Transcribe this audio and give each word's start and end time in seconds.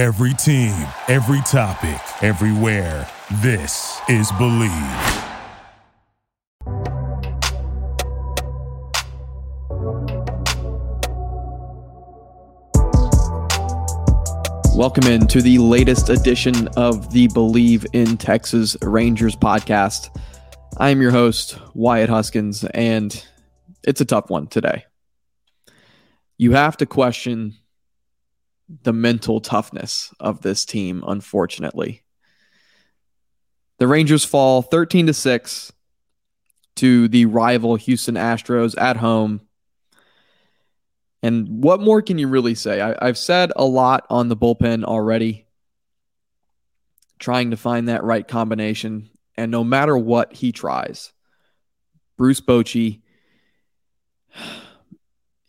Every 0.00 0.32
team, 0.32 0.72
every 1.08 1.42
topic, 1.42 2.00
everywhere. 2.22 3.06
This 3.42 4.00
is 4.08 4.32
Bleav. 4.32 5.26
Welcome 14.74 15.06
in 15.12 15.26
to 15.26 15.42
the 15.42 15.58
latest 15.58 16.08
edition 16.08 16.68
of 16.78 17.12
the 17.12 17.28
Bleav 17.28 17.84
in 17.92 18.16
Texas 18.16 18.78
Rangers 18.80 19.36
podcast. 19.36 20.18
I 20.78 20.88
am 20.88 21.02
your 21.02 21.10
host, 21.10 21.58
Wyatt 21.74 22.08
Huskins, 22.08 22.64
and 22.72 23.22
it's 23.82 24.00
a 24.00 24.06
tough 24.06 24.30
one 24.30 24.46
today. 24.46 24.86
You 26.38 26.52
have 26.52 26.78
to 26.78 26.86
question 26.86 27.56
the 28.82 28.92
mental 28.92 29.40
toughness 29.40 30.12
of 30.20 30.42
this 30.42 30.64
team, 30.64 31.02
unfortunately. 31.06 32.02
The 33.78 33.86
Rangers 33.86 34.24
fall 34.24 34.62
13 34.62 35.06
to 35.06 35.14
6 35.14 35.72
to 36.76 37.08
the 37.08 37.26
rival 37.26 37.76
Houston 37.76 38.14
Astros 38.14 38.74
at 38.80 38.96
home. 38.96 39.40
And 41.22 41.62
what 41.62 41.80
more 41.80 42.00
can 42.00 42.18
you 42.18 42.28
really 42.28 42.54
say? 42.54 42.80
I, 42.80 43.06
have 43.06 43.18
said 43.18 43.52
a 43.56 43.64
lot 43.64 44.06
on 44.08 44.28
the 44.28 44.36
bullpen 44.36 44.84
already, 44.84 45.46
trying 47.18 47.50
to 47.50 47.56
find 47.56 47.88
that 47.88 48.04
right 48.04 48.26
combination. 48.26 49.10
And 49.36 49.50
no 49.50 49.64
matter 49.64 49.96
what 49.96 50.32
he 50.32 50.52
tries, 50.52 51.12
Bruce 52.16 52.40
Bochy 52.40 53.02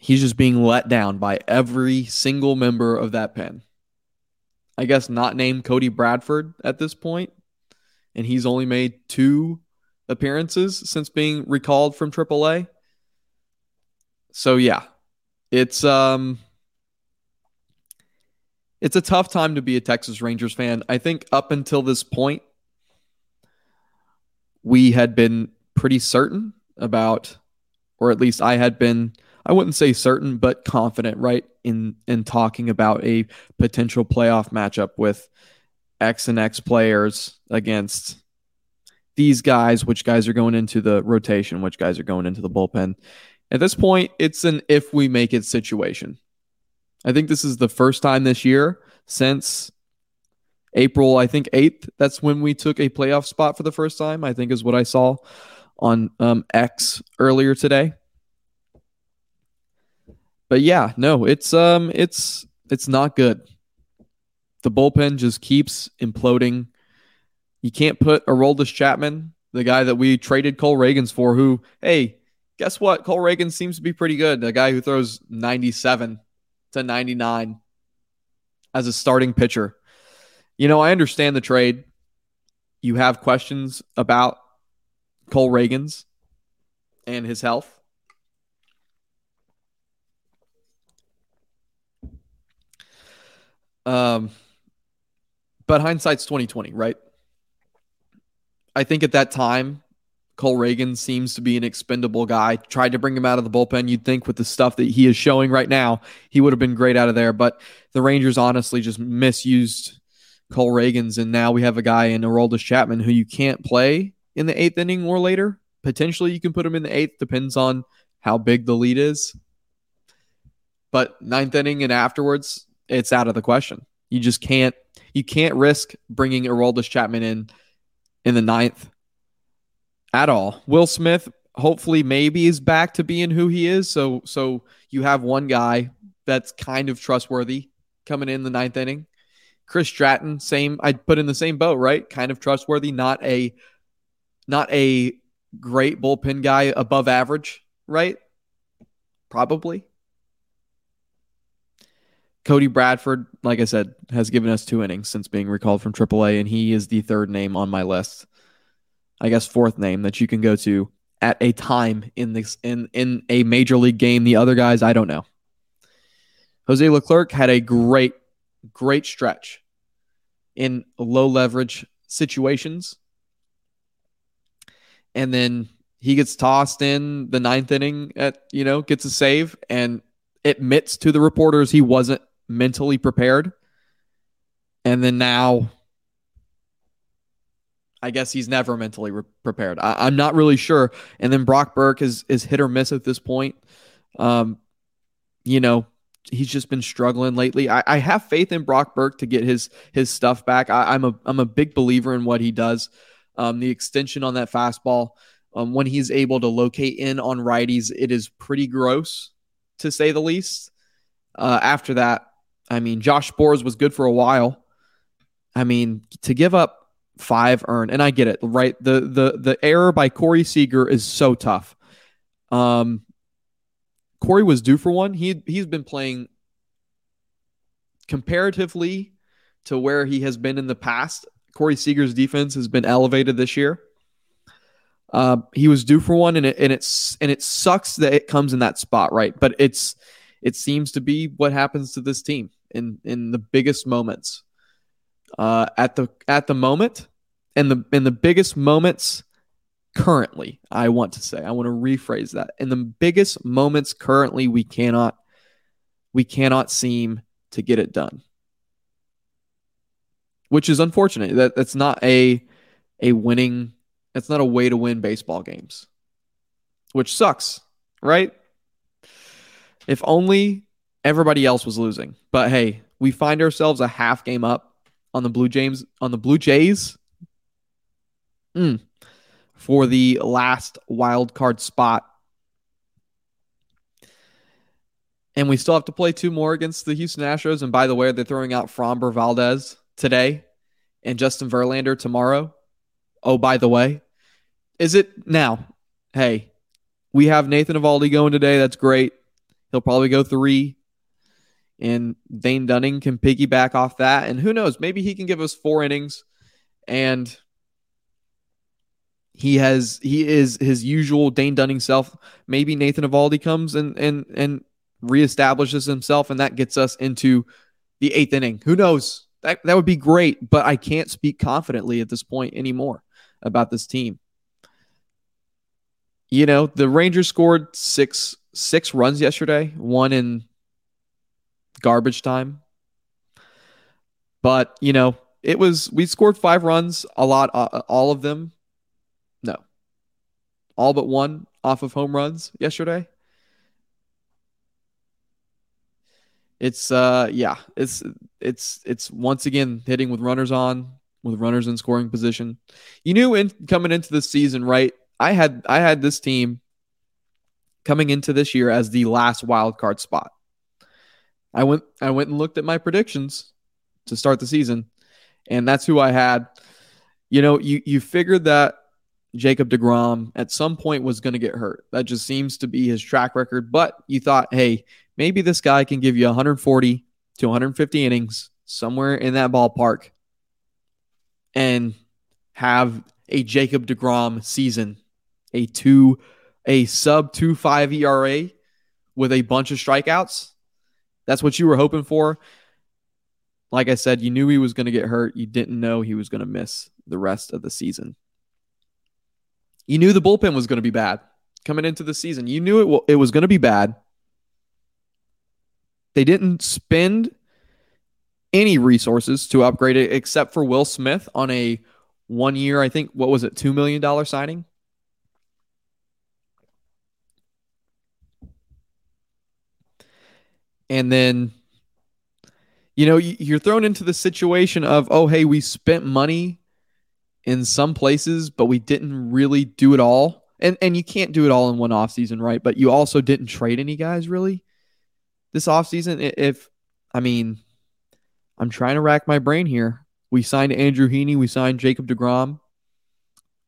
he's 0.02 0.20
just 0.20 0.36
being 0.36 0.64
let 0.64 0.90
down 0.90 1.20
by 1.20 1.40
every 1.48 2.06
single 2.06 2.56
member 2.56 2.98
of 2.98 3.12
that 3.12 3.36
pen. 3.36 3.62
I 4.76 4.86
guess 4.86 5.10
not 5.10 5.36
named 5.36 5.64
Cody 5.64 5.90
Bradford 5.90 6.56
at 6.64 6.80
this 6.80 6.96
point, 6.96 7.32
and 8.16 8.26
he's 8.26 8.48
only 8.48 8.66
made 8.66 9.08
two 9.08 9.60
appearances 10.10 10.90
since 10.90 11.10
being 11.10 11.46
recalled 11.48 11.96
from 11.96 12.10
AAA. 12.10 12.68
So 14.32 14.56
yeah, 14.58 14.82
it's 15.52 15.84
um 15.84 16.40
it's 18.82 18.96
a 18.96 19.02
tough 19.02 19.30
time 19.30 19.54
to 19.54 19.62
be 19.62 19.78
a 19.78 19.82
Texas 19.82 20.20
Rangers 20.20 20.54
fan. 20.54 20.82
I 20.90 20.98
think 20.98 21.26
up 21.32 21.52
until 21.52 21.84
this 21.84 22.04
point 22.04 22.42
we 24.64 24.94
had 24.94 25.16
been 25.16 25.52
pretty 25.76 26.00
certain 26.00 26.54
about 26.76 27.38
or 28.00 28.10
at 28.10 28.20
least 28.20 28.42
I 28.42 28.58
had 28.58 28.80
been 28.80 29.14
I 29.46 29.54
wouldn't 29.54 29.76
say 29.76 29.94
certain, 29.94 30.38
but 30.38 30.66
confident, 30.66 31.18
right? 31.18 31.46
In 31.64 31.96
in 32.08 32.24
talking 32.24 32.70
about 32.70 33.04
a 33.04 33.26
potential 33.58 34.06
playoff 34.06 34.50
matchup 34.50 34.90
with 34.98 35.28
X 36.00 36.28
and 36.28 36.40
X 36.40 36.60
players 36.60 37.40
against 37.50 38.18
these 39.16 39.42
guys, 39.42 39.86
which 39.86 40.06
guys 40.06 40.28
are 40.28 40.34
going 40.34 40.56
into 40.56 40.82
the 40.82 41.04
rotation, 41.04 41.62
which 41.62 41.78
guys 41.78 42.00
are 42.00 42.04
going 42.04 42.26
into 42.26 42.42
the 42.42 42.50
bullpen. 42.50 42.96
At 43.52 43.60
this 43.60 43.76
point, 43.76 44.12
it's 44.18 44.44
an 44.44 44.62
if 44.70 44.94
we 44.94 45.08
make 45.08 45.34
it 45.34 45.46
situation. 45.46 46.18
I 47.04 47.12
think 47.12 47.28
this 47.28 47.44
is 47.44 47.58
the 47.58 47.70
first 47.70 48.02
time 48.02 48.24
this 48.24 48.46
year 48.46 48.80
since 49.08 49.72
April, 50.74 51.18
I 51.18 51.28
think 51.28 51.50
8th. 51.52 51.90
That's 51.98 52.22
when 52.22 52.42
we 52.42 52.54
took 52.54 52.80
a 52.80 52.90
playoff 52.90 53.26
spot 53.26 53.58
for 53.58 53.64
the 53.64 53.72
first 53.72 53.98
time, 53.98 54.24
I 54.24 54.34
think 54.34 54.52
is 54.52 54.64
what 54.64 54.76
I 54.76 54.84
saw 54.84 55.18
on 55.80 56.12
um, 56.20 56.46
X 56.54 57.02
earlier 57.20 57.56
today 57.56 57.94
but 60.52 60.60
yeah, 60.60 60.92
no, 60.98 61.24
it's 61.24 61.54
um 61.54 61.94
it's 61.96 62.46
it's 62.70 62.90
not 62.90 63.16
good. 63.16 63.40
The 64.64 64.70
bullpen 64.70 65.16
just 65.16 65.40
keeps 65.40 65.90
imploding. 66.02 66.68
You 67.62 67.72
can't 67.72 67.98
put 67.98 68.26
Aroldis 68.26 68.74
Chapman, 68.74 69.34
the 69.54 69.64
guy 69.64 69.86
that 69.86 69.96
we 69.96 70.18
traded 70.18 70.58
Cole 70.58 70.76
Ragans 70.76 71.14
for, 71.14 71.36
who, 71.36 71.62
hey, 71.82 72.18
guess 72.60 72.82
what? 72.82 73.06
Cole 73.06 73.20
Ragans 73.20 73.54
seems 73.54 73.78
to 73.78 73.82
be 73.82 73.94
pretty 73.94 74.18
good. 74.18 74.42
The 74.42 74.52
guy 74.52 74.74
who 74.74 74.82
throws 74.82 75.22
97 75.30 76.20
to 76.74 76.84
99 76.84 77.62
as 78.74 78.88
a 78.88 78.94
starting 78.94 79.34
pitcher. 79.34 79.78
You 80.58 80.68
know, 80.68 80.82
I 80.82 80.92
understand 80.92 81.34
the 81.34 81.42
trade. 81.42 81.86
You 82.82 82.96
have 82.96 83.22
questions 83.22 83.82
about 83.96 84.38
Cole 85.30 85.50
Ragans 85.50 86.04
and 87.08 87.26
his 87.26 87.40
health. 87.40 87.81
Um, 93.86 94.30
but 95.68 95.82
hindsight's 95.82 96.26
twenty 96.26 96.48
twenty, 96.48 96.74
right? 96.74 96.98
I 98.76 98.84
think 98.84 99.04
at 99.04 99.14
that 99.14 99.32
time, 99.32 99.84
Cole 100.38 100.58
Ragans 100.58 100.98
seems 100.98 101.36
to 101.36 101.42
be 101.42 101.58
an 101.58 101.64
expendable 101.64 102.26
guy. 102.26 102.56
Tried 102.56 102.94
to 102.94 103.00
bring 103.00 103.16
him 103.16 103.26
out 103.26 103.38
of 103.38 103.44
the 103.44 103.50
bullpen. 103.50 103.90
You'd 103.90 104.06
think 104.06 104.28
with 104.28 104.38
the 104.38 104.46
stuff 104.46 104.78
that 104.78 104.86
he 104.86 105.08
is 105.08 105.16
showing 105.16 105.52
right 105.52 105.70
now, 105.70 106.02
he 106.30 106.42
would 106.42 106.54
have 106.54 106.60
been 106.60 106.76
great 106.76 106.98
out 106.98 107.10
of 107.10 107.16
there. 107.16 107.34
But 107.34 107.62
the 107.94 108.02
Rangers 108.02 108.38
honestly 108.38 108.82
just 108.82 108.98
misused 108.98 110.00
Cole 110.52 110.72
Ragans, 110.72 111.18
and 111.18 111.32
now 111.32 111.52
we 111.52 111.62
have 111.62 111.78
a 111.78 111.82
guy 111.82 112.06
in 112.06 112.22
Aroldis 112.22 112.60
Chapman 112.60 113.02
who 113.02 113.12
you 113.12 113.26
can't 113.26 113.64
play 113.64 114.14
in 114.36 114.46
the 114.46 114.62
eighth 114.62 114.78
inning 114.78 115.06
or 115.06 115.20
later. 115.20 115.60
Potentially, 115.84 116.32
you 116.32 116.40
can 116.40 116.54
put 116.54 116.66
him 116.66 116.76
in 116.76 116.84
the 116.84 116.96
eighth. 116.96 117.20
Depends 117.20 117.58
on 117.58 117.84
how 118.20 118.38
big 118.38 118.66
the 118.66 118.76
lead 118.76 118.98
is. 118.98 119.36
But 120.92 121.22
ninth 121.22 121.56
inning 121.56 121.84
and 121.84 121.92
afterwards, 121.92 122.68
it's 122.92 123.14
out 123.14 123.28
of 123.28 123.34
the 123.34 123.42
question. 123.42 123.86
You 124.10 124.20
just 124.20 124.42
can't 124.42 124.76
you 125.14 125.24
can't 125.24 125.56
risk 125.56 125.94
bringing 126.10 126.44
Aroldis 126.44 126.90
Chapman 126.90 127.24
in 127.24 127.50
in 128.26 128.36
the 128.36 128.42
ninth 128.42 128.90
at 130.14 130.30
all. 130.30 130.62
Will 130.68 130.88
Smith 130.88 131.30
hopefully 131.56 132.04
maybe 132.04 132.48
is 132.48 132.60
back 132.60 132.94
to 132.96 133.04
being 133.04 133.32
who 133.32 133.48
he 133.48 133.68
is. 133.68 133.90
So 133.90 134.22
so 134.26 134.64
you 134.90 135.04
have 135.04 135.24
one 135.24 135.48
guy 135.48 135.90
that's 136.26 136.52
kind 136.52 136.90
of 136.90 137.00
trustworthy 137.00 137.70
coming 138.06 138.30
in 138.30 138.44
the 138.44 138.50
ninth 138.50 138.78
inning. 138.78 139.08
Chris 139.66 139.88
Stratton, 139.88 140.40
same 140.40 140.80
I'd 140.84 141.06
put 141.06 141.18
in 141.18 141.26
the 141.26 141.36
same 141.36 141.58
boat, 141.58 141.76
right? 141.76 142.08
Kind 142.10 142.32
of 142.32 142.40
trustworthy, 142.40 142.92
not 142.92 143.24
a 143.24 143.56
not 144.48 144.72
a 144.72 145.14
great 145.60 146.02
bullpen 146.02 146.42
guy 146.44 146.74
above 146.76 147.08
average, 147.08 147.64
right? 147.88 148.18
Probably. 149.30 149.86
Cody 152.44 152.68
Bradford, 152.68 153.28
like 153.44 153.60
I 153.60 153.66
said, 153.66 153.94
has 154.10 154.30
given 154.30 154.50
us 154.50 154.66
two 154.66 154.84
innings 154.84 155.10
since 155.10 155.28
being 155.28 155.48
recalled 155.48 155.82
from 155.82 155.94
AAA, 155.94 156.40
and 156.40 156.50
he 156.50 156.74
is 156.74 156.88
the 156.88 157.02
third 157.02 157.30
name 157.30 157.56
on 157.56 157.70
my 157.70 157.84
list. 157.84 158.26
I 159.20 159.30
guess 159.30 159.46
fourth 159.46 159.78
name 159.78 160.02
that 160.02 160.20
you 160.20 160.28
can 160.28 160.42
go 160.42 160.56
to 160.58 160.92
at 161.22 161.38
a 161.40 161.52
time 161.52 162.06
in 162.16 162.34
this 162.34 162.58
in 162.64 162.90
in 162.94 163.24
a 163.30 163.44
major 163.44 163.78
league 163.78 164.00
game. 164.00 164.24
The 164.24 164.38
other 164.38 164.56
guys, 164.56 164.82
I 164.82 164.94
don't 164.94 165.08
know. 165.08 165.26
Jose 166.68 166.90
Leclerc 166.90 167.32
had 167.32 167.52
a 167.52 167.60
great, 167.60 168.14
great 168.74 169.06
stretch 169.06 169.64
in 170.56 170.86
low 170.98 171.28
leverage 171.28 171.86
situations, 172.08 172.96
and 175.14 175.32
then 175.32 175.70
he 176.00 176.16
gets 176.16 176.36
tossed 176.36 176.82
in 176.82 177.30
the 177.30 177.40
ninth 177.40 177.72
inning 177.72 178.14
at 178.16 178.40
you 178.52 178.64
know 178.64 178.82
gets 178.82 179.06
a 179.06 179.12
save 179.12 179.56
and 179.70 180.02
admits 180.44 180.98
to 180.98 181.12
the 181.12 181.22
reporters 181.22 181.70
he 181.70 181.82
wasn't 181.82 182.22
mentally 182.58 182.98
prepared. 182.98 183.52
And 184.84 185.04
then 185.04 185.18
now, 185.18 185.70
I 188.02 188.12
guess 188.12 188.32
he's 188.32 188.48
never 188.48 188.78
mentally 188.78 189.12
re- 189.12 189.24
prepared. 189.44 189.80
I, 189.80 190.08
am 190.08 190.16
not 190.16 190.34
really 190.34 190.58
sure. 190.58 190.92
And 191.20 191.32
then 191.32 191.46
Brock 191.46 191.76
Burke 191.76 192.02
is 192.02 192.26
is 192.28 192.44
hit 192.44 192.60
or 192.60 192.68
miss 192.68 192.92
at 192.92 193.04
this 193.04 193.20
point. 193.20 193.56
Um, 194.18 194.58
you 195.44 195.60
know, 195.60 195.86
he's 196.32 196.48
just 196.48 196.70
been 196.70 196.82
struggling 196.82 197.36
lately. 197.36 197.70
I, 197.70 197.84
I 197.86 197.98
have 197.98 198.26
faith 198.26 198.52
in 198.52 198.64
Brock 198.64 198.96
Burke 198.96 199.20
to 199.20 199.26
get 199.26 199.44
his 199.44 199.70
his 199.92 200.10
stuff 200.10 200.46
back. 200.46 200.70
I, 200.70 200.96
am 200.96 201.06
a 201.06 201.14
I'm 201.26 201.40
a 201.40 201.46
big 201.46 201.76
believer 201.76 202.16
in 202.16 202.26
what 202.26 202.42
he 202.42 202.52
does. 202.52 202.90
Um, 203.38 203.60
the 203.60 203.70
extension 203.70 204.24
on 204.24 204.34
that 204.34 204.52
fastball, 204.52 205.12
um, 205.56 205.74
when 205.74 205.86
he's 205.86 206.12
able 206.12 206.40
to 206.40 206.48
locate 206.48 206.98
in 206.98 207.20
on 207.20 207.40
righties, 207.40 207.92
it 207.96 208.12
is 208.12 208.30
pretty 208.30 208.68
gross 208.68 209.32
to 209.80 209.92
say 209.92 210.12
the 210.12 210.22
least. 210.22 210.72
Uh, 211.34 211.60
after 211.62 211.94
that, 211.94 212.31
I 212.70 212.80
mean, 212.80 213.02
Josh 213.02 213.32
Sborz 213.32 213.64
was 213.64 213.76
good 213.76 213.94
for 213.94 214.06
a 214.06 214.12
while. 214.12 214.64
I 215.56 215.64
mean, 215.64 216.04
to 216.22 216.34
give 216.34 216.56
up 216.56 216.90
five 217.18 217.64
earned, 217.68 217.92
and 217.92 218.02
I 218.02 218.12
get 218.12 218.28
it, 218.28 218.40
right? 218.42 218.76
The 218.82 219.02
the 219.02 219.38
the 219.38 219.58
error 219.64 219.92
by 219.92 220.10
Corey 220.10 220.44
Seager 220.44 220.88
is 220.88 221.04
so 221.04 221.36
tough. 221.36 221.76
Um, 222.52 223.02
Corey 224.20 224.44
was 224.44 224.62
due 224.62 224.78
for 224.78 224.92
one. 224.92 225.14
He 225.14 225.44
he's 225.46 225.66
been 225.66 225.84
playing 225.84 226.30
comparatively 228.08 229.14
to 229.66 229.78
where 229.78 230.06
he 230.06 230.22
has 230.22 230.38
been 230.38 230.58
in 230.58 230.68
the 230.68 230.76
past. 230.76 231.28
Corey 231.54 231.76
Seager's 231.76 232.14
defense 232.14 232.56
has 232.56 232.68
been 232.68 232.86
elevated 232.86 233.38
this 233.38 233.58
year. 233.58 233.82
Uh, 235.12 235.38
he 235.54 235.68
was 235.68 235.84
due 235.84 236.00
for 236.00 236.16
one, 236.16 236.38
and 236.38 236.46
it 236.46 236.58
and 236.58 236.72
it's 236.72 237.18
and 237.20 237.30
it 237.30 237.42
sucks 237.42 237.98
that 237.98 238.14
it 238.14 238.28
comes 238.28 238.54
in 238.54 238.60
that 238.60 238.78
spot, 238.78 239.12
right? 239.12 239.38
But 239.38 239.56
it's 239.60 239.96
it 240.42 240.56
seems 240.56 240.94
to 240.94 241.02
be 241.02 241.28
what 241.28 241.54
happens 241.54 241.94
to 241.94 242.02
this 242.02 242.22
team. 242.22 242.50
in 242.74 243.00
in 243.04 243.32
the 243.32 243.40
biggest 243.40 243.86
moments. 243.86 244.44
Uh, 245.38 245.66
at 245.78 245.96
the 245.96 246.10
at 246.28 246.48
the 246.48 246.54
moment, 246.54 247.08
and 247.56 247.72
the 247.72 247.86
in 247.94 248.04
the 248.04 248.12
biggest 248.12 248.58
moments 248.58 249.24
currently, 249.96 250.60
I 250.70 250.90
want 250.90 251.14
to 251.14 251.22
say, 251.22 251.44
I 251.44 251.52
want 251.52 251.68
to 251.68 251.72
rephrase 251.72 252.32
that. 252.32 252.52
In 252.60 252.70
the 252.70 252.76
biggest 252.76 253.44
moments 253.46 253.94
currently, 253.94 254.48
we 254.48 254.64
cannot 254.64 255.18
we 256.14 256.24
cannot 256.24 256.72
seem 256.72 257.22
to 257.52 257.62
get 257.62 257.80
it 257.80 257.94
done. 257.94 258.24
Which 260.50 260.70
is 260.70 260.80
unfortunate. 260.80 261.36
That 261.36 261.56
that's 261.56 261.76
not 261.76 262.04
a 262.04 262.46
a 263.02 263.14
winning 263.14 263.74
that's 264.14 264.30
not 264.30 264.42
a 264.42 264.46
way 264.46 264.68
to 264.68 264.76
win 264.76 265.00
baseball 265.00 265.42
games. 265.42 265.88
Which 266.92 267.16
sucks, 267.16 267.62
right? 268.02 268.34
If 269.88 270.02
only 270.04 270.64
everybody 271.04 271.46
else 271.46 271.66
was 271.66 271.78
losing. 271.78 272.16
But 272.32 272.50
hey, 272.50 272.82
we 273.00 273.12
find 273.12 273.42
ourselves 273.42 273.82
a 273.82 273.88
half 273.88 274.24
game 274.24 274.44
up 274.44 274.76
on 275.14 275.24
the 275.24 275.30
Blue 275.30 275.50
Jays 275.50 275.84
on 276.00 276.12
the 276.12 276.18
Blue 276.18 276.38
Jays. 276.38 276.98
Mm, 278.56 278.82
for 279.54 279.88
the 279.88 280.20
last 280.22 280.78
wild 280.88 281.34
card 281.34 281.60
spot. 281.60 282.06
And 285.36 285.48
we 285.48 285.56
still 285.56 285.76
have 285.76 285.86
to 285.86 285.94
play 285.94 286.12
two 286.12 286.32
more 286.32 286.52
against 286.52 286.86
the 286.86 286.94
Houston 286.94 287.24
Astros. 287.24 287.62
And 287.62 287.72
by 287.72 287.88
the 287.88 287.96
way, 287.96 288.12
they're 288.12 288.26
throwing 288.26 288.54
out 288.54 288.68
Framber 288.68 289.14
Valdez 289.14 289.78
today 289.96 290.44
and 291.04 291.18
Justin 291.18 291.50
Verlander 291.50 291.98
tomorrow. 291.98 292.54
Oh, 293.24 293.38
by 293.38 293.58
the 293.58 293.70
way, 293.70 294.02
is 294.78 294.96
it 294.96 295.26
now? 295.26 295.68
Hey, 296.12 296.52
we 297.14 297.28
have 297.28 297.48
Nathan 297.48 297.78
Eovaldi 297.78 298.12
going 298.12 298.34
today. 298.34 298.58
That's 298.58 298.76
great. 298.76 299.14
He'll 299.72 299.82
probably 299.82 300.10
go 300.10 300.24
three. 300.24 300.76
And 301.80 302.16
Dane 302.36 302.68
Dunning 302.68 303.00
can 303.00 303.18
piggyback 303.18 303.74
off 303.74 303.98
that. 303.98 304.30
And 304.30 304.40
who 304.40 304.54
knows? 304.54 304.80
Maybe 304.80 305.02
he 305.02 305.16
can 305.16 305.26
give 305.26 305.42
us 305.42 305.56
four 305.56 305.84
innings 305.84 306.24
and 306.88 307.36
he 309.34 309.56
has 309.56 310.00
he 310.02 310.28
is 310.28 310.58
his 310.60 310.84
usual 310.84 311.30
Dane 311.30 311.56
Dunning 311.56 311.80
self. 311.80 312.16
Maybe 312.48 312.76
Nathan 312.76 313.04
Eovaldi 313.04 313.42
comes 313.42 313.76
and 313.76 313.98
and 313.98 314.26
and 314.34 314.64
reestablishes 315.04 315.88
himself, 315.88 316.30
and 316.30 316.40
that 316.40 316.56
gets 316.56 316.78
us 316.78 316.96
into 316.98 317.46
the 318.00 318.14
eighth 318.14 318.34
inning. 318.34 318.62
Who 318.66 318.76
knows? 318.76 319.28
That 319.42 319.64
that 319.64 319.76
would 319.76 319.86
be 319.86 319.96
great, 319.96 320.50
but 320.50 320.66
I 320.66 320.76
can't 320.76 321.10
speak 321.10 321.40
confidently 321.40 322.02
at 322.02 322.10
this 322.10 322.24
point 322.24 322.54
anymore 322.56 323.04
about 323.42 323.72
this 323.72 323.88
team. 323.88 324.20
You 326.30 326.46
know, 326.46 326.68
the 326.68 326.88
Rangers 326.88 327.28
scored 327.28 327.76
six 327.76 328.36
six 328.54 328.94
runs 328.94 329.22
yesterday, 329.22 329.74
one 329.78 330.14
in 330.14 330.46
garbage 331.82 332.22
time. 332.22 332.62
But, 334.42 334.78
you 334.82 334.94
know, 334.94 335.16
it 335.44 335.60
was 335.60 335.92
we 335.92 336.06
scored 336.06 336.38
five 336.38 336.64
runs, 336.64 337.06
a 337.16 337.26
lot 337.26 337.50
uh, 337.54 337.82
all 337.88 338.12
of 338.12 338.22
them 338.22 338.52
No, 339.44 339.56
all 340.76 340.94
but 340.94 341.08
one 341.08 341.48
off 341.64 341.84
of 341.84 341.94
home 341.94 342.16
runs 342.16 342.52
yesterday. 342.60 343.08
It's 346.60 346.92
uh 346.92 347.30
yeah, 347.32 347.56
it's 347.76 348.04
it's 348.40 348.82
it's 348.86 349.10
once 349.10 349.46
again 349.48 349.82
hitting 349.86 350.10
with 350.10 350.20
runners 350.20 350.52
on, 350.52 350.94
with 351.24 351.40
runners 351.40 351.68
in 351.68 351.78
scoring 351.78 352.10
position. 352.10 352.58
You 353.04 353.14
knew 353.16 353.34
in 353.36 353.50
coming 353.68 353.92
into 353.92 354.12
the 354.14 354.22
season, 354.22 354.64
right? 354.64 354.94
I 355.20 355.32
had 355.32 355.64
I 355.68 355.80
had 355.80 356.02
this 356.02 356.20
team 356.20 356.61
coming 357.84 358.10
into 358.10 358.34
this 358.34 358.54
year 358.54 358.70
as 358.70 358.90
the 358.90 359.06
last 359.06 359.44
wild 359.44 359.78
card 359.78 360.00
spot. 360.00 360.32
I 361.54 361.64
went 361.64 361.84
I 362.00 362.12
went 362.12 362.30
and 362.30 362.38
looked 362.38 362.58
at 362.58 362.66
my 362.66 362.78
predictions 362.78 363.52
to 364.08 364.16
start 364.16 364.40
the 364.40 364.48
season, 364.48 364.86
and 365.50 365.68
that's 365.68 365.86
who 365.86 366.00
I 366.00 366.12
had. 366.12 366.48
You 367.30 367.42
know, 367.42 367.60
you 367.60 367.82
you 367.86 368.00
figured 368.00 368.46
that 368.46 368.76
Jacob 369.36 369.70
DeGrom 369.70 370.32
at 370.36 370.52
some 370.52 370.78
point 370.78 371.04
was 371.04 371.20
going 371.20 371.34
to 371.34 371.40
get 371.40 371.56
hurt. 371.56 371.86
That 371.92 372.06
just 372.06 372.26
seems 372.26 372.58
to 372.60 372.68
be 372.68 372.88
his 372.88 373.02
track 373.02 373.36
record. 373.36 373.72
But 373.72 373.96
you 374.08 374.20
thought, 374.20 374.54
hey, 374.54 374.86
maybe 375.18 375.42
this 375.42 375.62
guy 375.62 375.84
can 375.84 376.00
give 376.00 376.18
you 376.18 376.26
140 376.26 377.06
to 377.40 377.48
150 377.48 378.06
innings 378.06 378.50
somewhere 378.66 379.16
in 379.16 379.34
that 379.34 379.52
ballpark 379.52 380.10
and 381.54 381.94
have 382.54 383.04
a 383.30 383.44
Jacob 383.44 383.88
DeGrom 383.88 384.44
season, 384.44 384.98
a 385.54 385.66
two, 385.66 386.20
a 386.66 386.86
sub 386.86 387.34
two 387.34 387.56
five 387.56 387.92
ERA 387.94 388.50
with 389.16 389.32
a 389.32 389.42
bunch 389.42 389.72
of 389.72 389.78
strikeouts. 389.78 390.52
That's 391.26 391.44
what 391.44 391.60
you 391.60 391.68
were 391.68 391.78
hoping 391.78 392.04
for. 392.04 392.40
Like 393.72 393.88
I 393.88 393.96
said, 393.96 394.22
you 394.22 394.30
knew 394.30 394.48
he 394.48 394.58
was 394.58 394.74
going 394.74 394.86
to 394.86 394.92
get 394.92 395.06
hurt. 395.06 395.36
You 395.36 395.46
didn't 395.46 395.80
know 395.80 396.02
he 396.02 396.14
was 396.14 396.30
going 396.30 396.40
to 396.40 396.46
miss 396.46 396.90
the 397.08 397.18
rest 397.18 397.54
of 397.54 397.62
the 397.62 397.70
season. 397.70 398.16
You 399.88 399.98
knew 399.98 400.14
the 400.14 400.22
bullpen 400.22 400.54
was 400.54 400.68
going 400.68 400.78
to 400.78 400.82
be 400.82 400.90
bad 400.90 401.22
coming 401.66 401.86
into 401.86 402.04
the 402.04 402.14
season. 402.14 402.48
You 402.48 402.60
knew 402.60 402.96
it, 402.96 403.04
it 403.14 403.16
was 403.16 403.32
going 403.32 403.44
to 403.44 403.48
be 403.48 403.58
bad. 403.58 403.96
They 406.14 406.24
didn't 406.24 406.62
spend 406.62 407.34
any 408.52 408.78
resources 408.78 409.48
to 409.48 409.64
upgrade 409.64 409.96
it 409.96 410.12
except 410.12 410.54
for 410.54 410.66
Will 410.66 410.86
Smith 410.86 411.30
on 411.34 411.50
a 411.50 411.80
one 412.28 412.56
year, 412.56 412.82
I 412.82 412.90
think, 412.90 413.12
what 413.14 413.30
was 413.30 413.44
it, 413.44 413.56
$2 413.56 413.74
million 413.74 414.26
signing? 414.26 414.66
And 420.92 421.10
then, 421.10 421.52
you 422.98 423.06
know, 423.06 423.16
you're 423.16 423.60
thrown 423.60 423.86
into 423.86 424.04
the 424.04 424.14
situation 424.14 424.84
of, 424.84 425.08
oh, 425.10 425.28
hey, 425.28 425.46
we 425.46 425.62
spent 425.62 426.06
money 426.06 426.60
in 427.46 427.64
some 427.64 427.94
places, 427.94 428.50
but 428.50 428.66
we 428.66 428.78
didn't 428.78 429.32
really 429.32 429.64
do 429.64 429.94
it 429.94 430.02
all. 430.02 430.44
And 430.60 430.78
and 430.82 430.98
you 430.98 431.04
can't 431.04 431.32
do 431.32 431.46
it 431.46 431.50
all 431.50 431.70
in 431.70 431.78
one 431.78 431.92
offseason, 431.92 432.42
right? 432.42 432.62
But 432.62 432.76
you 432.76 432.92
also 432.92 433.22
didn't 433.22 433.46
trade 433.46 433.80
any 433.80 433.96
guys 433.96 434.28
really 434.28 434.66
this 435.54 435.66
offseason. 435.66 436.34
If 436.38 436.68
I 437.14 437.22
mean, 437.22 437.60
I'm 438.58 438.70
trying 438.70 438.96
to 438.96 439.02
rack 439.02 439.30
my 439.30 439.40
brain 439.40 439.68
here. 439.68 440.06
We 440.30 440.42
signed 440.42 440.74
Andrew 440.74 441.08
Heaney, 441.08 441.38
we 441.38 441.48
signed 441.48 441.80
Jacob 441.80 442.06
DeGrom, 442.06 442.60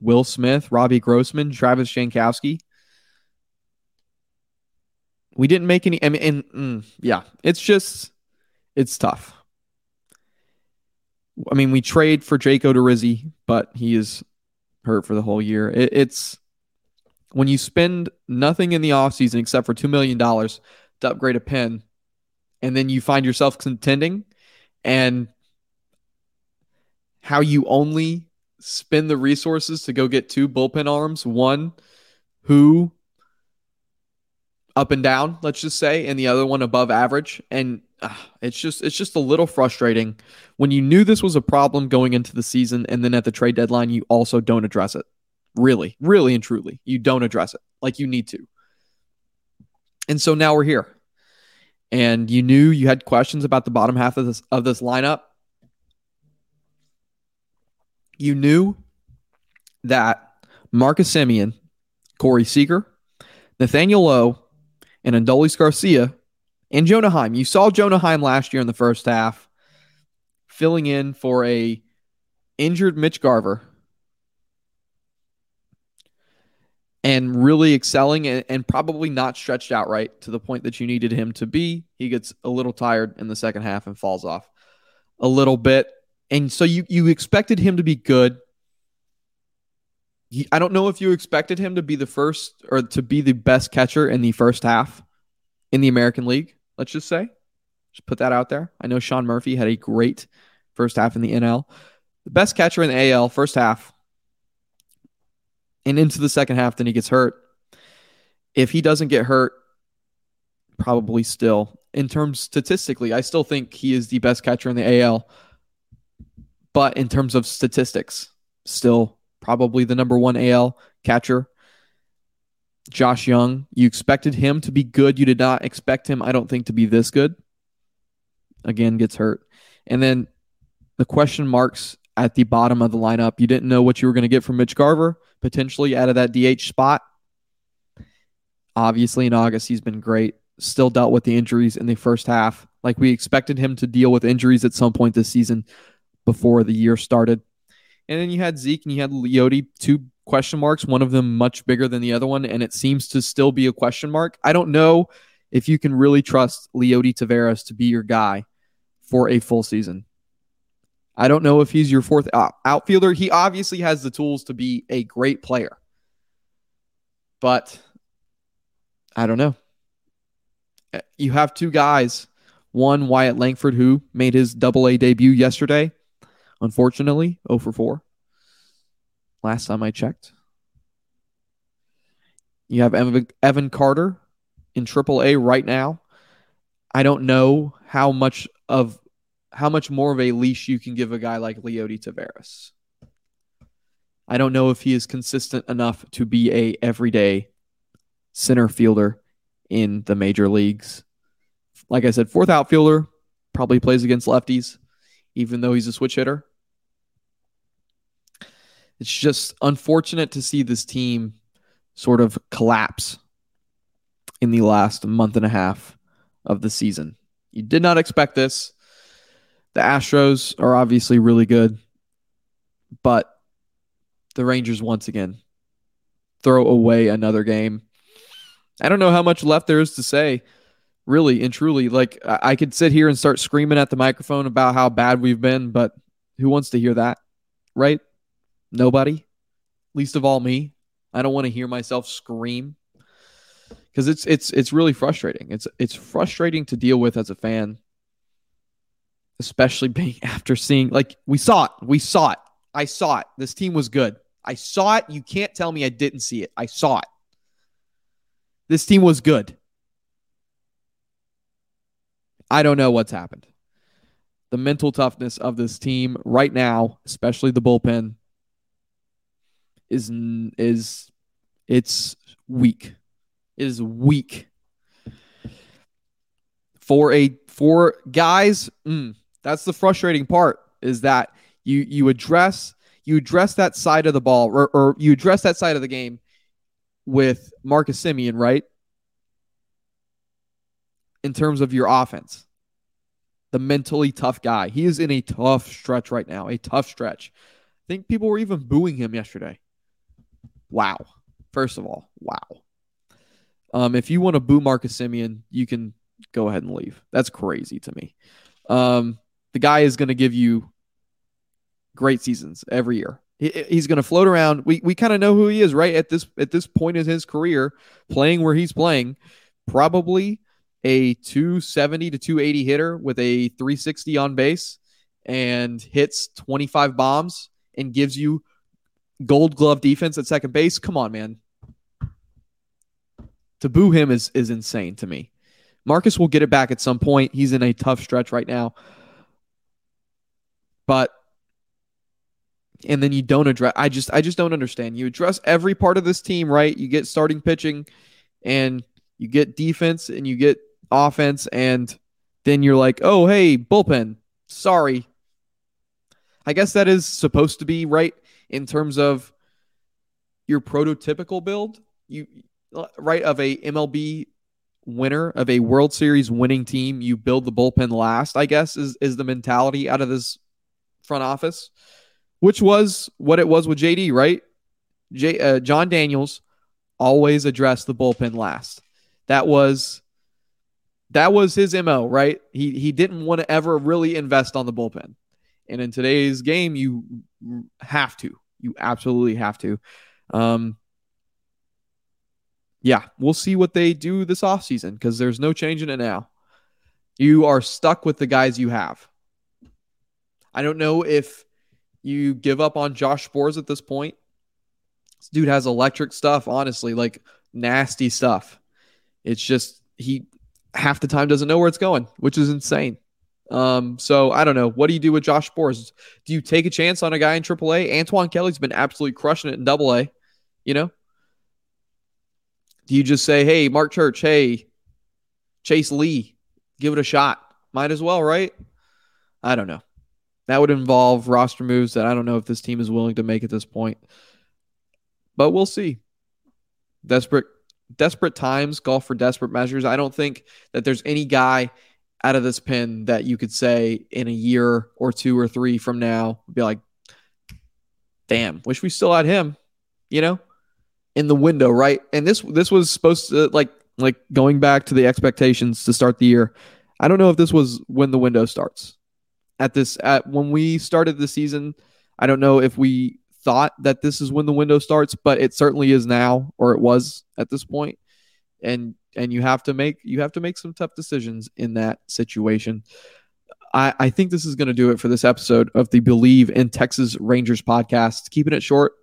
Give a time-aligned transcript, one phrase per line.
[0.01, 2.59] Will Smith, Robbie Grossman, Travis Jankowski.
[5.35, 6.03] We didn't make any.
[6.03, 8.11] I mean, and, mm, yeah, it's just,
[8.75, 9.33] it's tough.
[11.51, 14.23] I mean, we trade for Jake Odorizzi, but he is
[14.85, 15.69] hurt for the whole year.
[15.69, 16.37] It, it's
[17.31, 21.83] when you spend nothing in the offseason except for $2 million to upgrade a pen,
[22.61, 24.25] and then you find yourself contending,
[24.83, 25.27] and
[27.21, 28.27] how you only
[28.59, 31.73] spend the resources to go get two bullpen arms, one
[32.43, 32.91] who
[34.75, 37.41] up and down, let's just say, and the other one above average.
[37.51, 40.15] And uh, it's just it's just a little frustrating
[40.57, 43.31] when you knew this was a problem going into the season, and then at the
[43.31, 45.05] trade deadline, you also don't address it.
[45.55, 48.47] Really, really and truly, you don't address it like you need to.
[50.07, 50.87] And so now we're here.
[51.91, 55.21] And you knew you had questions about the bottom half of this of this lineup.
[58.17, 58.75] You knew
[59.83, 60.33] that
[60.71, 61.53] Marcus Semien,
[62.17, 62.87] Corey Seager,
[63.59, 64.42] Nathaniel Lowe,
[65.03, 66.13] and Adolis Garcia
[66.71, 67.33] and Jonah Heim.
[67.33, 69.49] You saw Jonah Heim last year in the first half,
[70.47, 71.81] filling in for a
[72.57, 73.61] injured Mitch Garver
[77.03, 80.87] and really excelling and, and, probably not stretched out right to the point that you
[80.87, 81.83] needed him to be.
[81.97, 84.49] He gets a little tired in the second half and falls off
[85.19, 85.87] a little bit.
[86.31, 88.37] And so you you expected him to be good.
[90.51, 93.33] I don't know if you expected him to be the first or to be the
[93.33, 95.03] best catcher in the first half
[95.71, 97.29] in the American League, let's just say.
[97.91, 98.71] Just put that out there.
[98.81, 100.27] I know Sean Murphy had a great
[100.73, 101.65] first half in the NL.
[102.23, 103.93] The best catcher in the AL, first half,
[105.85, 107.35] and into the second half, then he gets hurt.
[108.55, 109.53] If he doesn't get hurt,
[110.79, 111.79] probably still.
[111.93, 115.27] In terms statistically, I still think he is the best catcher in the AL.
[116.73, 118.31] But in terms of statistics,
[118.65, 121.47] still probably the number one AL catcher.
[122.89, 125.19] Josh Jung, you expected him to be good.
[125.19, 127.35] You did not expect him, I don't think, to be this good.
[128.63, 129.41] Again, gets hurt.
[129.85, 130.27] And then
[130.97, 133.33] the question marks at the bottom of the lineup.
[133.37, 136.15] You didn't know what you were going to get from Mitch Garver, potentially out of
[136.15, 137.01] that DH spot.
[138.75, 140.35] Obviously, in August, he's been great.
[140.57, 142.65] Still dealt with the injuries in the first half.
[142.81, 145.65] Like we expected him to deal with injuries at some point this season
[146.25, 147.41] before the year started.
[148.09, 151.37] And then you had Zeke and you had Leody, two question marks, one of them
[151.37, 152.45] much bigger than the other one.
[152.45, 154.37] And it seems to still be a question mark.
[154.43, 155.07] I don't know
[155.51, 158.45] if you can really trust Leody Taveras to be your guy
[159.01, 160.05] for a full season.
[161.15, 163.13] I don't know if he's your fourth uh, outfielder.
[163.13, 165.77] He obviously has the tools to be a great player,
[167.39, 167.79] but
[169.15, 169.55] I don't know.
[171.17, 172.27] You have two guys.
[172.71, 175.91] One, Wyatt Langford, who made his double A debut yesterday.
[176.63, 178.01] Unfortunately, 0 for 4.
[179.43, 180.31] Last time I checked.
[182.69, 184.17] You have Evan, Carter
[184.73, 186.01] in Triple A right now.
[186.95, 188.97] I don't know how much of
[189.51, 192.71] how much more of a leash you can give a guy like Leody Taveras.
[194.27, 197.49] I don't know if he is consistent enough to be a everyday
[198.31, 199.19] center fielder
[199.69, 201.03] in the major leagues.
[201.89, 203.07] Like I said, fourth outfielder
[203.51, 204.77] probably plays against lefties,
[205.35, 206.45] even though he's a switch hitter.
[208.99, 211.33] It's just unfortunate to see this team
[211.95, 213.19] sort of collapse
[214.41, 215.97] in the last month and a half
[216.45, 217.15] of the season.
[217.51, 218.73] You did not expect this.
[219.73, 221.77] The Astros are obviously really good,
[223.01, 223.29] but
[224.35, 225.37] the Rangers once again
[226.43, 227.83] throw away another game.
[228.81, 230.41] I don't know how much left there is to say,
[231.05, 231.89] really and truly.
[231.89, 235.41] Like, I could sit here and start screaming at the microphone about how bad we've
[235.41, 235.93] been, but
[236.37, 237.19] who wants to hear that?
[237.75, 238.01] Right?
[238.73, 239.25] Nobody.
[239.93, 240.73] Least of all me.
[241.13, 242.75] I don't want to hear myself scream
[243.91, 245.47] because it's it's it's really frustrating.
[245.51, 247.77] It's it's frustrating to deal with as a fan
[249.39, 251.71] especially being after seeing like we saw it.
[251.81, 252.39] We saw it.
[252.73, 253.27] I saw it.
[253.37, 254.15] This team was good.
[254.43, 255.05] I saw it.
[255.07, 256.51] You can't tell me I didn't see it.
[256.57, 257.05] I saw it.
[258.67, 259.57] This team was good.
[262.49, 263.47] I don't know what's happened.
[264.49, 268.15] The mental toughness of this team right now, especially the bullpen,
[269.93, 270.11] is
[270.57, 271.11] is
[271.67, 272.15] it's
[272.47, 272.95] weak.
[273.57, 274.47] It is weak
[276.79, 278.69] for a for guys.
[278.85, 281.33] Mm, that's the frustrating part is that
[281.63, 285.57] you you address you address that side of the ball or, or you address that
[285.57, 286.19] side of the game
[287.05, 288.63] with Marcus Semien, right?
[291.23, 292.45] In terms of your offense.
[293.51, 294.69] The mentally tough guy.
[294.69, 297.31] He is in a tough stretch right now, a tough stretch.
[297.35, 299.59] I think people were even booing him yesterday.
[300.73, 300.97] Wow.
[301.51, 302.63] First of all, wow.
[303.75, 305.93] Um, if you want to boo Marcus Semien, you can
[306.31, 306.99] go ahead and leave.
[307.11, 308.15] That's crazy to me.
[308.69, 309.19] Um,
[309.53, 310.71] the guy is going to give you
[311.95, 313.21] great seasons every year.
[313.37, 314.65] He, he's going to float around.
[314.65, 315.93] We we kind of know who he is, right?
[315.93, 317.73] At this at this point in his career,
[318.09, 319.15] playing where he's playing,
[319.67, 320.39] probably
[320.83, 324.79] a 270 to 280 hitter with a 360 on base
[325.23, 328.43] and hits 25 bombs and gives you
[329.25, 330.79] gold glove defense at second base.
[330.79, 331.37] Come on, man.
[333.61, 335.31] To boo him is is insane to me.
[335.85, 337.33] Marcus will get it back at some point.
[337.33, 338.73] He's in a tough stretch right now.
[340.85, 341.11] But
[342.85, 344.97] and then you don't address I just I just don't understand.
[344.97, 346.75] You address every part of this team, right?
[346.75, 347.85] You get starting pitching
[348.43, 348.83] and
[349.17, 350.57] you get defense and you get
[350.91, 351.97] offense and
[352.43, 354.17] then you're like, "Oh, hey, bullpen.
[354.47, 355.07] Sorry."
[356.45, 358.13] I guess that is supposed to be right
[358.49, 359.31] in terms of
[360.47, 361.79] your prototypical build.
[362.07, 362.27] You
[362.97, 364.27] right of a MLB
[364.85, 368.97] winner of a World Series winning team, you build the bullpen last, I guess is
[369.01, 370.37] is the mentality out of this
[371.03, 371.69] front office,
[372.39, 374.41] which was what it was with JD, right?
[375.11, 376.41] J, uh, Jon Daniels
[376.97, 378.81] always addressed the bullpen last.
[379.27, 380.01] That was
[381.11, 382.41] that was his mo, right?
[382.51, 385.15] He he didn't want to ever really invest on the bullpen.
[385.69, 387.03] And in today's game, you
[387.81, 388.37] have to.
[388.59, 389.79] You absolutely have to.
[390.33, 390.77] Um,
[392.81, 396.29] yeah, we'll see what they do this offseason because there's no changing it now.
[397.17, 399.07] You are stuck with the guys you have.
[400.53, 401.45] I don't know if
[402.01, 404.15] you give up on Josh Sborz at this point.
[405.19, 407.21] This dude has electric stuff, honestly, like
[407.53, 408.59] nasty stuff.
[409.23, 410.27] It's just he
[410.73, 412.97] half the time doesn't know where it's going, which is insane.
[413.53, 414.71] Um, so I don't know.
[414.71, 415.91] What do you do with Josh Sborz?
[416.25, 417.99] Do you take a chance on a guy in AAA?
[417.99, 420.11] Antoine Kelly's been absolutely crushing it in Double A.
[420.65, 420.91] You know,
[422.87, 424.67] do you just say, "Hey, Marc Church, hey,
[425.61, 426.35] Chase Lee,
[426.79, 427.41] give it a shot"?
[427.73, 428.51] Might as well, right?
[429.43, 429.81] I don't know.
[430.47, 433.23] That would involve roster moves that I don't know if this team is willing to
[433.23, 433.97] make at this point.
[435.37, 435.99] But we'll see.
[437.05, 437.45] Desperate
[437.95, 439.85] desperate times call for desperate measures.
[439.85, 441.69] I don't think that there's any guy
[442.23, 445.77] out of this pen that you could say in a year or two or three
[445.77, 446.79] from now be like,
[448.27, 449.57] damn, wish we still had him,
[450.09, 450.39] you know,
[451.15, 451.99] in the window, right?
[452.13, 456.17] And this this was supposed to like like going back to the expectations to start
[456.17, 456.53] the year.
[456.99, 458.97] I don't know if this was when the window starts.
[459.59, 461.75] At this at when we started the season,
[462.17, 465.53] I don't know if we thought that this is when the window starts, but it
[465.53, 467.99] certainly is now, or it was at this point.
[468.63, 471.99] And and you have to make you have to make some tough decisions in that
[472.07, 472.83] situation.
[473.73, 476.49] I, I think this is going to do it for this episode of the Bleav
[476.49, 478.29] in Texas Rangers podcast.
[478.29, 478.93] Keeping it short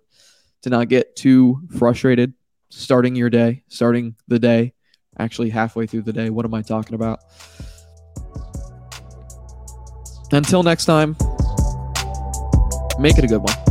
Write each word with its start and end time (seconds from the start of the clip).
to 0.61 0.69
not 0.69 0.87
get 0.87 1.15
too 1.15 1.61
frustrated 1.77 2.33
starting 2.69 3.15
your 3.15 3.29
day, 3.29 3.63
starting 3.67 4.15
the 4.27 4.39
day, 4.39 4.73
actually 5.19 5.49
halfway 5.49 5.85
through 5.85 6.03
the 6.03 6.13
day. 6.13 6.29
What 6.29 6.45
am 6.45 6.53
I 6.53 6.61
talking 6.61 6.95
about? 6.95 7.19
Until 10.31 10.63
next 10.63 10.85
time, 10.85 11.17
make 12.97 13.17
it 13.17 13.25
a 13.25 13.27
good 13.27 13.41
one. 13.41 13.70